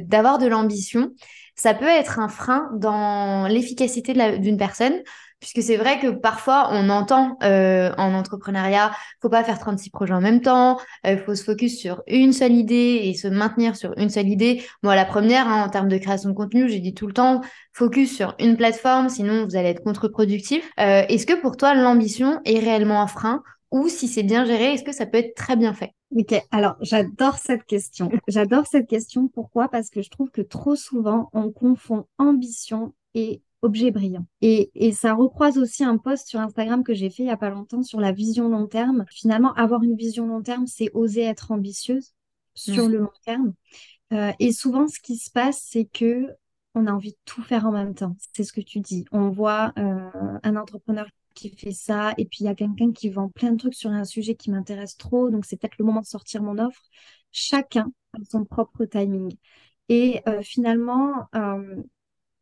[0.05, 1.09] d'avoir de, l'ambition,
[1.55, 4.93] ça peut être un frein dans l'efficacité d'une personne?
[5.39, 8.91] Puisque c'est vrai que parfois on entend euh, en entrepreneuriat,
[9.23, 12.31] faut pas faire 36 projets en même temps, il euh, faut se focus sur une
[12.31, 14.61] seule idée et se maintenir sur une seule idée.
[14.83, 17.41] Moi, la première, hein, en termes de création de contenu, j'ai dit tout le temps,
[17.73, 20.69] focus sur une plateforme, sinon vous allez être contre-productif.
[20.77, 24.83] Est-ce que pour toi, l'ambition est réellement un frein ou si c'est bien géré, est-ce
[24.83, 25.93] que ça peut être très bien fait?
[26.15, 28.09] Ok, alors j'adore cette question.
[28.27, 29.29] J'adore cette question.
[29.29, 29.69] Pourquoi?
[29.69, 34.25] Parce que je trouve que trop souvent, on confond ambition et objet brillant.
[34.41, 37.37] Et, et ça recroise aussi un post sur Instagram que j'ai fait il n'y a
[37.37, 39.05] pas longtemps sur la vision long terme.
[39.09, 42.13] Finalement, avoir une vision long terme, c'est oser être ambitieuse
[42.55, 43.53] sur le long terme.
[44.11, 46.27] Euh, et souvent, ce qui se passe, c'est que
[46.75, 48.15] on a envie de tout faire en même temps.
[48.33, 49.05] C'est ce que tu dis.
[49.11, 50.09] On voit euh,
[50.43, 53.57] un entrepreneur qui fait ça, et puis il y a quelqu'un qui vend plein de
[53.57, 56.57] trucs sur un sujet qui m'intéresse trop, donc c'est peut-être le moment de sortir mon
[56.57, 56.81] offre.
[57.31, 59.35] Chacun a son propre timing.
[59.89, 61.81] Et euh, finalement, euh,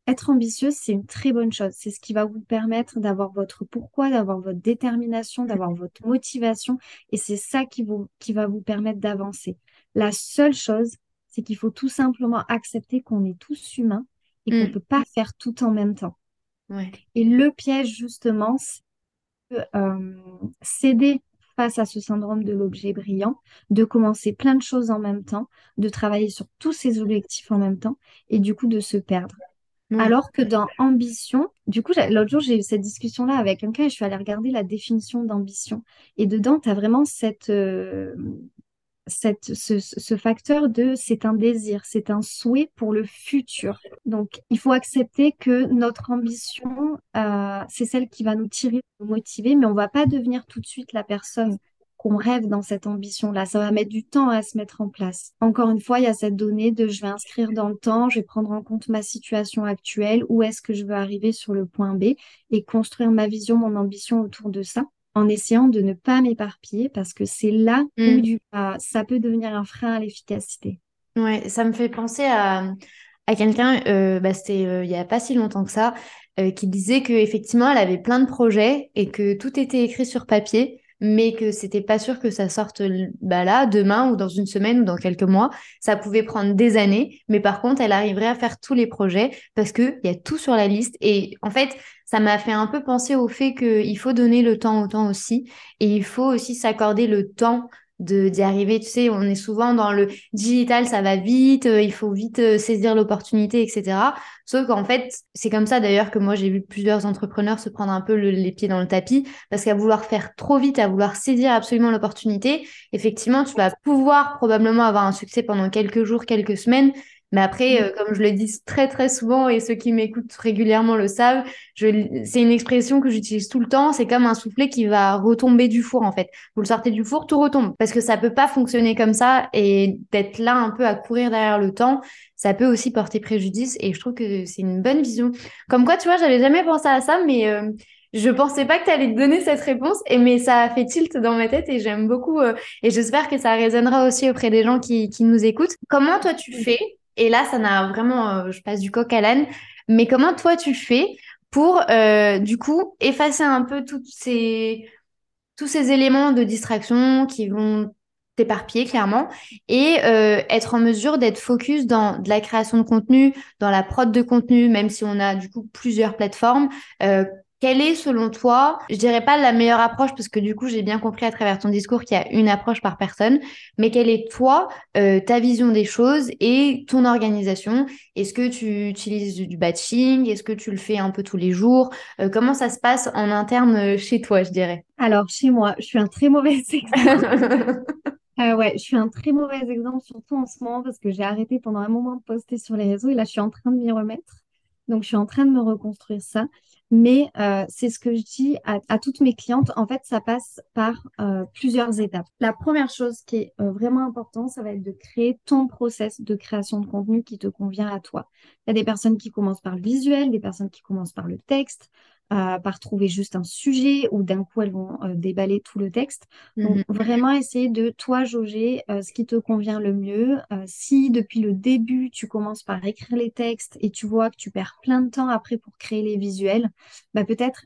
[0.07, 1.71] être ambitieuse, c'est une très bonne chose.
[1.73, 6.77] C'est ce qui va vous permettre d'avoir votre pourquoi, d'avoir votre détermination, d'avoir votre motivation,
[7.11, 9.57] et c'est ça qui, vous, qui va vous permettre d'avancer.
[9.95, 10.95] La seule chose,
[11.27, 14.05] c'est qu'il faut tout simplement accepter qu'on est tous humains
[14.45, 14.71] et qu'on ne mm.
[14.71, 16.17] peut pas faire tout en même temps.
[17.15, 18.81] Et le piège, justement, c'est
[19.75, 20.13] euh,
[20.61, 21.21] céder
[21.55, 23.35] face à ce syndrome de l'objet brillant,
[23.69, 27.57] de commencer plein de choses en même temps, de travailler sur tous ses objectifs en
[27.57, 27.97] même temps,
[28.29, 29.35] et du coup de se perdre.
[29.97, 33.89] Alors que dans ambition, du coup, l'autre jour, j'ai eu cette discussion-là avec quelqu'un et
[33.89, 35.83] je suis allée regarder la définition d'ambition.
[36.15, 38.13] Et dedans, tu as vraiment cette, euh,
[39.09, 43.79] ce, facteur de c'est un désir, c'est un souhait pour le futur.
[44.05, 49.07] Donc, il faut accepter que notre ambition, euh, c'est celle qui va nous tirer, nous
[49.07, 51.57] motiver, mais on va pas devenir tout de suite la personne
[51.97, 53.45] qu'on rêve dans cette ambition-là.
[53.45, 55.33] Ça va mettre du temps à se mettre en place.
[55.41, 58.07] Encore une fois, il y a cette donnée de je vais inscrire dans le temps,
[58.07, 61.53] je vais prendre en compte ma situation actuelle, où est-ce que je veux arriver sur
[61.53, 62.15] le point B
[62.51, 66.89] et construire ma vision, mon ambition autour de ça en essayant de ne pas m'éparpiller
[66.89, 68.21] parce que c'est là où mm.
[68.21, 68.39] du,
[68.79, 70.79] ça peut devenir un frein à l'efficacité.
[71.15, 72.63] Ouais, ça me fait penser à,
[73.29, 75.93] à quelqu'un, euh, bah, c'était euh, il n'y a pas si longtemps que ça,
[76.39, 80.25] euh, qui disait qu'effectivement, elle avait plein de projets et que tout était écrit sur
[80.25, 82.81] papier, mais que c'était pas sûr que ça sorte
[83.21, 85.51] bah là, demain ou dans une semaine ou dans quelques mois.
[85.79, 89.29] Ça pouvait prendre des années, mais par contre, elle arriverait à faire tous les projets
[89.53, 90.95] parce qu'il y a tout sur la liste.
[90.99, 91.69] Et en fait,
[92.09, 95.07] ça m'a fait un peu penser au fait qu'il faut donner le temps au temps
[95.07, 95.47] aussi.
[95.79, 97.69] Et il faut aussi s'accorder le temps
[97.99, 98.79] d'y arriver.
[98.79, 102.39] Tu sais, on est souvent dans le digital, ça va vite, euh, il faut vite
[102.39, 104.15] euh, saisir l'opportunité, etc.
[104.45, 107.91] Sauf qu'en fait, c'est comme ça d'ailleurs que moi j'ai vu plusieurs entrepreneurs se prendre
[107.91, 111.15] un peu les pieds dans le tapis parce qu'à vouloir faire trop vite, à vouloir
[111.15, 116.57] saisir absolument l'opportunité, effectivement, tu vas pouvoir probablement avoir un succès pendant quelques jours, quelques
[116.57, 116.91] semaines,
[117.31, 117.83] mais après, mm.
[117.83, 121.43] euh, comme je le dis très très souvent et ceux qui m'écoutent régulièrement le savent,
[121.75, 123.93] c'est une expression que j'utilise tout le temps.
[123.93, 126.29] C'est comme un soufflet qui va retomber du four en fait.
[126.55, 129.49] Vous le sortez du four, tout retombe parce que ça peut pas fonctionner comme ça
[129.53, 132.01] et d'être là un peu à courir derrière le temps,
[132.35, 133.77] ça peut aussi porter préjudice.
[133.79, 135.31] Et je trouve que c'est une bonne vision.
[135.69, 137.69] Comme quoi, tu vois, j'avais jamais pensé à ça, mais euh,
[138.13, 140.85] je pensais pas que tu allais te donner cette réponse, et mais ça a fait
[140.85, 142.39] tilt dans ma tête et j'aime beaucoup.
[142.39, 145.75] Euh, et j'espère que ça résonnera aussi auprès des gens qui, qui nous écoutent.
[145.89, 146.79] Comment toi tu fais
[147.19, 149.45] et là, ça n'a vraiment, euh, je passe du coq à l'âne.
[149.87, 151.05] Mais comment toi tu fais
[151.51, 154.85] pour, euh, du coup, effacer un peu tous ces
[155.91, 157.93] éléments de distraction qui vont
[158.35, 159.27] t'éparpiller clairement
[159.67, 164.11] et euh, être en mesure d'être focus dans la création de contenu, dans la prod
[164.11, 166.69] de contenu, même si on a du coup plusieurs plateformes.
[167.59, 170.81] Quelle est selon toi, je dirais pas la meilleure approche parce que du coup j'ai
[170.81, 173.39] bien compris à travers ton discours qu'il y a une approche par personne,
[173.77, 177.85] mais quelle est toi euh, ta vision des choses et ton organisation?
[178.15, 180.27] Est-ce que tu utilises du batching?
[180.29, 181.89] Est-ce que tu le fais un peu tous les jours?
[182.21, 184.85] Euh, Comment ça se passe en interne euh, chez toi, je dirais?
[184.97, 187.83] Alors chez moi, je suis un très mauvais exemple.
[188.37, 191.59] ouais, je suis un très mauvais exemple, surtout en ce moment, parce que j'ai arrêté
[191.59, 193.77] pendant un moment de poster sur les réseaux et là, je suis en train de
[193.77, 194.37] m'y remettre.
[194.87, 196.47] Donc, je suis en train de me reconstruire ça.
[196.91, 199.71] Mais euh, c'est ce que je dis à, toutes mes clientes.
[199.75, 202.25] En fait, ça passe par euh, plusieurs étapes.
[202.39, 206.19] La première chose qui est euh, vraiment importante, ça va être de créer ton process
[206.19, 208.27] de création de contenu qui te convient à toi.
[208.65, 211.27] Il y a des personnes qui commencent par le visuel, des personnes qui commencent par
[211.27, 211.91] le texte,
[212.29, 216.27] par trouver juste un sujet ou d'un coup elles vont euh, déballer tout le texte.
[216.57, 216.83] Donc mhm.
[216.89, 220.37] vraiment essayer de toi jauger euh, ce qui te convient le mieux.
[220.51, 224.37] Euh, si depuis le début tu commences par écrire les textes et tu vois que
[224.37, 226.69] tu perds plein de temps après pour créer les visuels,
[227.13, 227.65] bah peut-être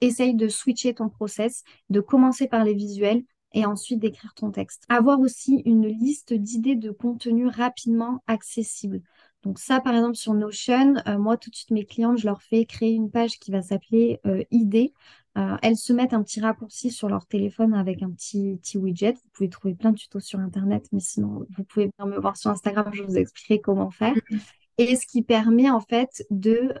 [0.00, 4.84] essaye de switcher ton process, de commencer par les visuels et ensuite d'écrire ton texte.
[4.88, 9.00] Avoir aussi une liste d'idées de contenu rapidement accessible.
[9.44, 12.42] Donc ça, par exemple, sur Notion, euh, moi, tout de suite, mes clientes, je leur
[12.42, 14.92] fais créer une page qui va s'appeler euh, Idées.
[15.36, 19.12] Euh, elles se mettent un petit raccourci sur leur téléphone avec un petit, widget.
[19.12, 22.36] Vous pouvez trouver plein de tutos sur Internet, mais sinon, vous pouvez venir me voir
[22.36, 24.14] sur Instagram, je vous expliquerai comment faire.
[24.78, 26.72] Et ce qui permet en fait de,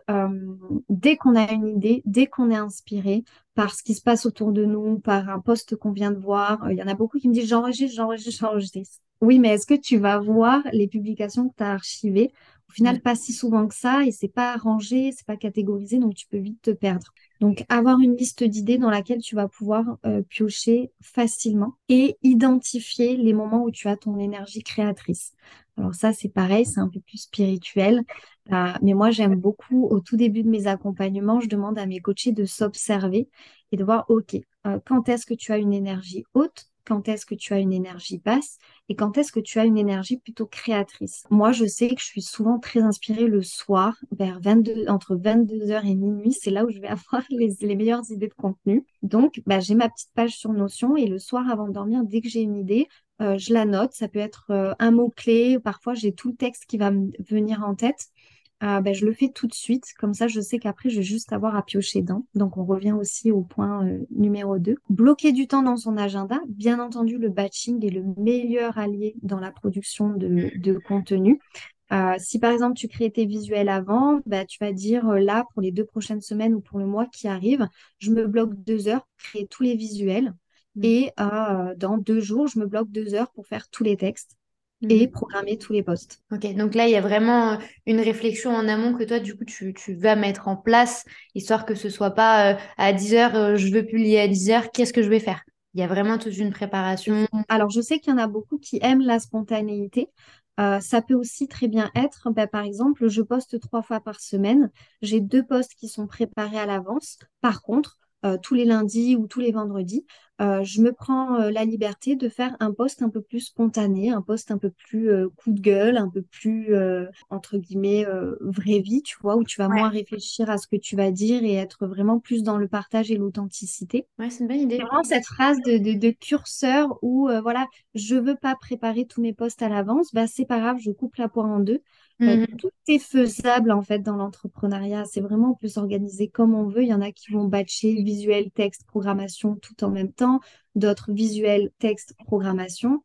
[0.88, 4.52] dès qu'on a une idée, dès qu'on est inspiré par ce qui se passe autour
[4.52, 7.28] de nous, par un post qu'on vient de voir, il y en a beaucoup qui
[7.28, 8.98] me disent j'enregistre, j'enregistre, j'enregistre.
[9.20, 12.32] Oui, mais est-ce que tu vas voir les publications que tu as archivées
[12.68, 16.14] Au final, pas si souvent que ça, et c'est pas rangé, c'est pas catégorisé, donc
[16.14, 17.12] tu peux vite te perdre.
[17.40, 23.16] Donc, avoir une liste d'idées dans laquelle tu vas pouvoir euh, piocher facilement et identifier
[23.16, 25.32] les moments où tu as ton énergie créatrice.
[25.78, 28.02] Alors ça, c'est pareil, c'est un peu plus spirituel.
[28.52, 32.00] Euh, mais moi, j'aime beaucoup, au tout début de mes accompagnements, je demande à mes
[32.00, 33.28] coachés de s'observer
[33.72, 37.26] et de voir, OK, euh, quand est-ce que tu as une énergie haute quand est-ce
[37.26, 38.56] que tu as une énergie basse
[38.88, 41.24] et quand est-ce que tu as une énergie plutôt créatrice.
[41.28, 45.86] Moi, je sais que je suis souvent très inspirée le soir, vers 22, entre 22h
[45.86, 48.86] et minuit, c'est là où je vais avoir les, meilleures idées de contenu.
[49.02, 52.22] Donc, bah, j'ai ma petite page sur Notion et le soir avant de dormir, dès
[52.22, 52.88] que j'ai une idée,
[53.20, 53.92] euh, je la note.
[53.92, 57.62] Ça peut être euh, un mot-clé, parfois j'ai tout le texte qui va me venir
[57.62, 58.06] en tête.
[58.60, 59.92] Ah, ben, je le fais tout de suite.
[59.98, 62.26] Comme ça, je sais qu'après, je vais juste avoir à piocher dedans.
[62.34, 64.74] Donc, on revient aussi au point euh, numéro 2.
[64.90, 66.40] Bloquer du temps dans son agenda.
[66.48, 71.38] Bien entendu, le batching est le meilleur allié dans la production de, de contenu.
[71.92, 75.46] Euh, si par exemple tu crées tes visuels avant, bah, tu vas dire euh, là
[75.54, 77.66] pour les deux prochaines semaines ou pour le mois qui arrive,
[77.98, 80.34] je me bloque deux heures pour créer tous les visuels
[80.74, 80.84] mmh.
[80.84, 84.37] et dans deux jours, je me bloque deux heures pour faire tous les textes
[84.82, 85.12] et mhm.
[85.12, 86.22] programmer tous les postes.
[86.30, 89.36] Ok, donc là, il y a vraiment euh, une réflexion en amont que toi, du
[89.36, 93.14] coup, tu, tu vas mettre en place, histoire que ce soit pas euh, à 10
[93.14, 95.42] heures, euh, je veux publier à 10 heures, qu'est-ce que je vais faire?
[95.74, 97.26] Il y a vraiment toute une préparation.
[97.48, 100.08] Alors, je sais qu'il y en a beaucoup qui aiment la spontanéité.
[100.56, 104.70] ça peut aussi très bien être, bah, par exemple, je poste trois fois par semaine.
[105.02, 107.18] J'ai deux postes qui sont préparés à l'avance.
[107.42, 107.98] Par contre,
[108.42, 110.04] tous les lundis ou tous les vendredis,
[110.40, 114.10] euh, je me prends euh, la liberté de faire un poste un peu plus spontané,
[114.10, 116.74] un poste un peu plus euh, coup de gueule, un peu plus
[117.30, 118.06] entre guillemets
[118.40, 121.42] vraie vie, tu vois, où tu vas moins réfléchir à ce que tu vas dire
[121.44, 124.06] et être vraiment plus dans le partage et l'authenticité.
[124.18, 124.76] Ouais, c'est une bonne idée.
[124.76, 129.32] C'est vraiment cette phrase de, de, curseur où voilà, je veux pas préparer tous mes
[129.32, 131.82] postes à l'avance, bah c'est pas grave, je coupe la poire en deux.
[132.20, 135.04] Mmh tout est faisable en fait dans l'entrepreneuriat.
[135.04, 136.82] C'est vraiment on peut s'organiser comme on veut.
[136.82, 140.40] Il y en a qui vont batcher visuel, texte, programmation tout en même temps.
[140.74, 143.04] D'autres visuel, texte, programmation.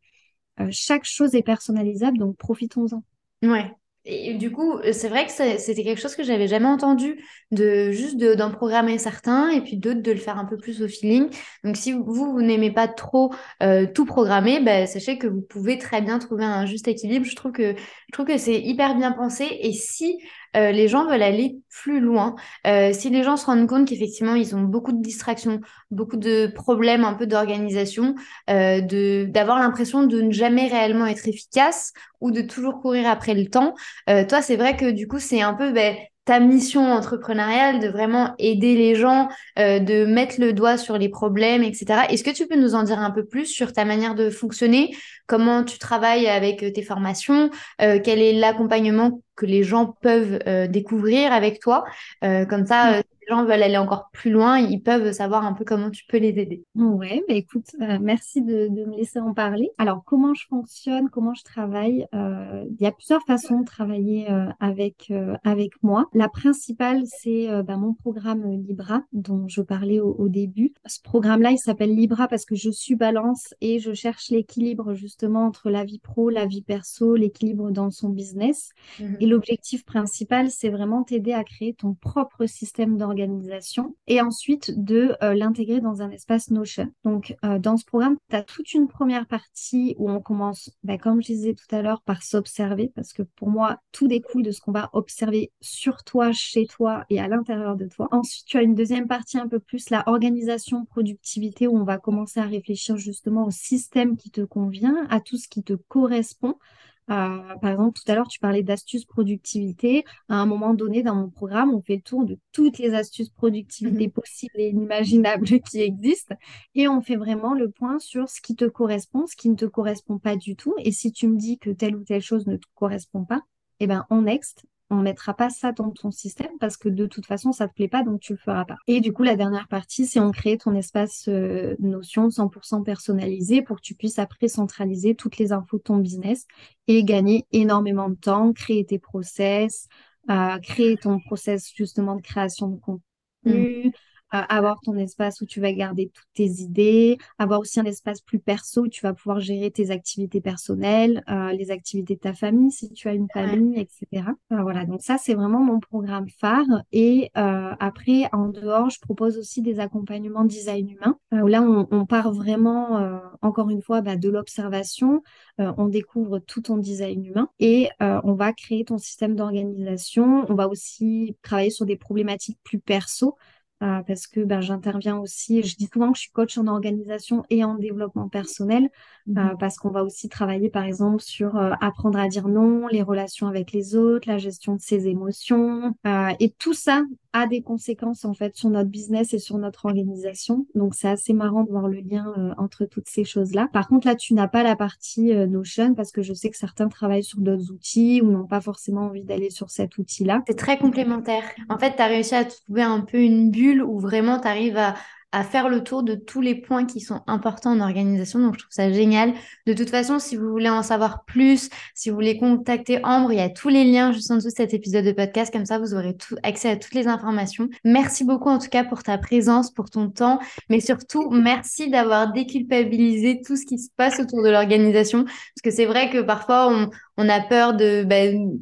[0.60, 3.04] Euh, chaque chose est personnalisable, donc profitons-en.
[3.43, 7.92] Ouais, et du coup, c'est vrai que c'était quelque chose que j'avais jamais entendu, de
[7.92, 11.30] juste d'en programmer certains et puis d'autres de le faire un peu plus au feeling.
[11.63, 15.78] Donc, si vous, vous n'aimez pas trop euh, tout programmer, bah, sachez que vous pouvez
[15.78, 17.26] très bien trouver un juste équilibre.
[17.26, 19.48] Je trouve que, je trouve que c'est hyper bien pensé.
[19.62, 20.18] Et si
[20.56, 22.36] euh, les gens veulent aller plus loin.
[22.68, 25.60] Euh, si les gens se rendent compte qu'effectivement, ils ont beaucoup de distractions,
[25.92, 28.16] beaucoup de problèmes un peu d'organisation,
[28.50, 33.34] euh, de d'avoir l'impression de ne jamais réellement être efficace ou de toujours courir après
[33.34, 33.74] le temps,
[34.08, 35.72] toi, c'est vrai que du coup, c'est un peu...
[35.72, 41.10] Ben, ta mission entrepreneuriale de vraiment aider les gens, de mettre le doigt sur les
[41.10, 42.04] problèmes, etc.
[42.08, 44.96] Est-ce que tu peux nous en dire un peu plus sur ta manière de fonctionner,
[45.28, 51.60] comment tu travailles avec tes formations, quel est l'accompagnement que les gens peuvent découvrir avec
[51.60, 51.86] toi.
[52.22, 55.89] comme ça, les gens veulent aller encore plus loin, ils peuvent savoir un peu comment
[55.89, 56.63] tu peux les aider.
[56.76, 59.69] Ouais, bah écoute, euh, merci de, me laisser en parler.
[59.78, 64.30] Alors, comment je fonctionne, comment je travaille euh, Il y a plusieurs façons de travailler
[64.30, 65.12] euh, avec,
[65.43, 66.10] avec moi.
[66.13, 70.74] La principale, c'est bah, mon programme Libra, dont je parlais au, début.
[70.86, 75.46] Ce programme-là, il s'appelle Libra parce que je suis balance et je cherche l'équilibre justement
[75.46, 78.69] entre la vie pro, la vie perso, l'équilibre dans son business.
[79.00, 79.17] Mhm.
[79.23, 84.73] Et l'objectif principal, c'est vraiment t'aider à créer ton propre système d'organisation organisation et ensuite
[84.83, 86.91] de euh, l'intégrer dans un espace Notion.
[87.05, 90.97] Donc, euh, dans ce programme, tu as toute une première partie où on commence, bah,
[90.97, 94.51] comme je disais tout à l'heure, par s'observer parce que pour moi, tout découle de
[94.51, 98.09] ce qu'on va observer sur toi, chez toi et à l'intérieur de toi.
[98.12, 101.97] Ensuite, tu as une deuxième partie un peu plus la organisation, productivité où on va
[101.97, 106.55] commencer à réfléchir justement au système qui te convient, à tout ce qui te correspond.
[107.10, 110.06] Euh, par exemple, tout à l'heure, tu parlais d'astuces productivité.
[110.30, 113.30] À un moment donné, dans mon programme, on fait le tour de toutes les astuces
[113.30, 114.12] productivité mhm.
[114.12, 116.36] possibles et inimaginables qui existent.
[116.76, 119.66] Et on fait vraiment le point sur ce qui te correspond, ce qui ne te
[119.66, 120.76] correspond pas du tout.
[120.80, 123.42] Et si tu me dis que telle ou telle chose ne te correspond pas,
[123.80, 127.25] eh ben, on next, on mettra pas ça dans ton système parce que de toute
[127.25, 128.77] façon, ça te plaît pas, donc tu le feras pas.
[128.88, 133.62] Et du coup, la dernière partie, c'est on crée ton espace euh, notion 100% personnalisé
[133.62, 136.45] pour que tu puisses après centraliser toutes les infos de ton business
[136.88, 139.88] et gagner énormément de temps, créer tes process,
[140.29, 143.91] euh, créer ton process justement de création de contenu, mmh
[144.34, 148.39] avoir ton espace où tu vas garder toutes tes idées, avoir aussi un espace plus
[148.39, 152.72] perso où tu vas pouvoir gérer tes activités personnelles, euh, les activités de ta famille
[152.72, 154.28] si tu as une famille, etc.
[154.52, 156.65] Euh, voilà, donc ça c'est vraiment mon programme phare.
[156.91, 161.88] Et euh, après, en dehors, je propose aussi des accompagnements design humain où là on,
[161.91, 165.24] on part vraiment, encore une fois, bah, de l'observation.
[165.58, 170.46] on découvre tout ton design humain et on va créer ton système d'organisation.
[170.50, 173.36] On va aussi travailler sur des problématiques plus perso.
[173.84, 177.43] Euh, parce que ben, j'interviens aussi, je dis souvent que je suis coach en organisation
[177.50, 178.89] et en développement personnel,
[179.28, 179.58] euh, mhm.
[179.60, 183.48] parce qu'on va aussi travailler par exemple sur euh, apprendre à dire non, les relations
[183.48, 185.93] avec les autres, la gestion de ses émotions,
[186.39, 190.65] et tout ça a des conséquences en fait sur notre business et sur notre organisation.
[190.76, 193.67] Donc c'est assez marrant de voir le lien entre toutes ces choses-là.
[193.74, 196.88] Par contre là, tu n'as pas la partie Notion parce que je sais que certains
[196.88, 200.43] travaillent sur d'autres outils ou n'ont pas forcément envie d'aller sur cet outil-là.
[200.48, 201.43] C'est très complémentaire.
[201.69, 204.78] En fait, tu as réussi à trouver un peu une bulle où vraiment tu arrives
[204.78, 204.96] à,
[205.41, 208.38] faire le tour de tous les points qui sont importants en organisation.
[208.38, 209.34] Donc, je trouve ça génial.
[209.65, 213.39] De toute façon, si vous voulez en savoir plus, si vous voulez contacter Ambre, il
[213.39, 215.52] y a tous les liens juste en dessous de cet épisode de podcast.
[215.52, 217.67] Comme ça, vous aurez tout, accès à toutes les informations.
[217.84, 222.32] Merci beaucoup en tout cas pour ta présence, pour ton temps, mais surtout, merci d'avoir
[222.32, 225.24] déculpabilisé tout ce qui se passe autour de l'organisation.
[225.24, 226.72] Parce que c'est vrai que parfois,
[227.17, 228.04] on, a peur de...
[228.04, 228.60] Ben,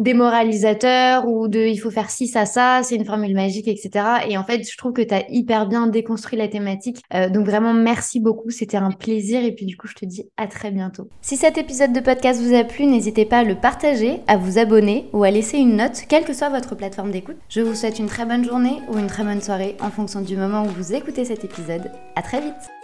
[0.00, 4.04] démoralisateur ou de il faut faire ci, ça, ça, c'est une formule magique, etc.
[4.28, 7.02] Et en fait, je trouve que tu hyper bien déconstruit la thématique.
[7.14, 8.50] Euh, donc vraiment, merci beaucoup.
[8.50, 9.44] C'était un plaisir.
[9.44, 11.08] Et puis du coup, je te dis à très bientôt.
[11.20, 14.58] Si cet épisode de podcast vous a plu, n'hésitez pas à le partager, à vous
[14.58, 17.36] abonner ou à laisser une note, quelle que soit votre plateforme d'écoute.
[17.48, 20.36] Je vous souhaite une très bonne journée ou une très bonne soirée en fonction du
[20.36, 21.90] moment où vous écoutez cet épisode.
[22.16, 22.79] À très vite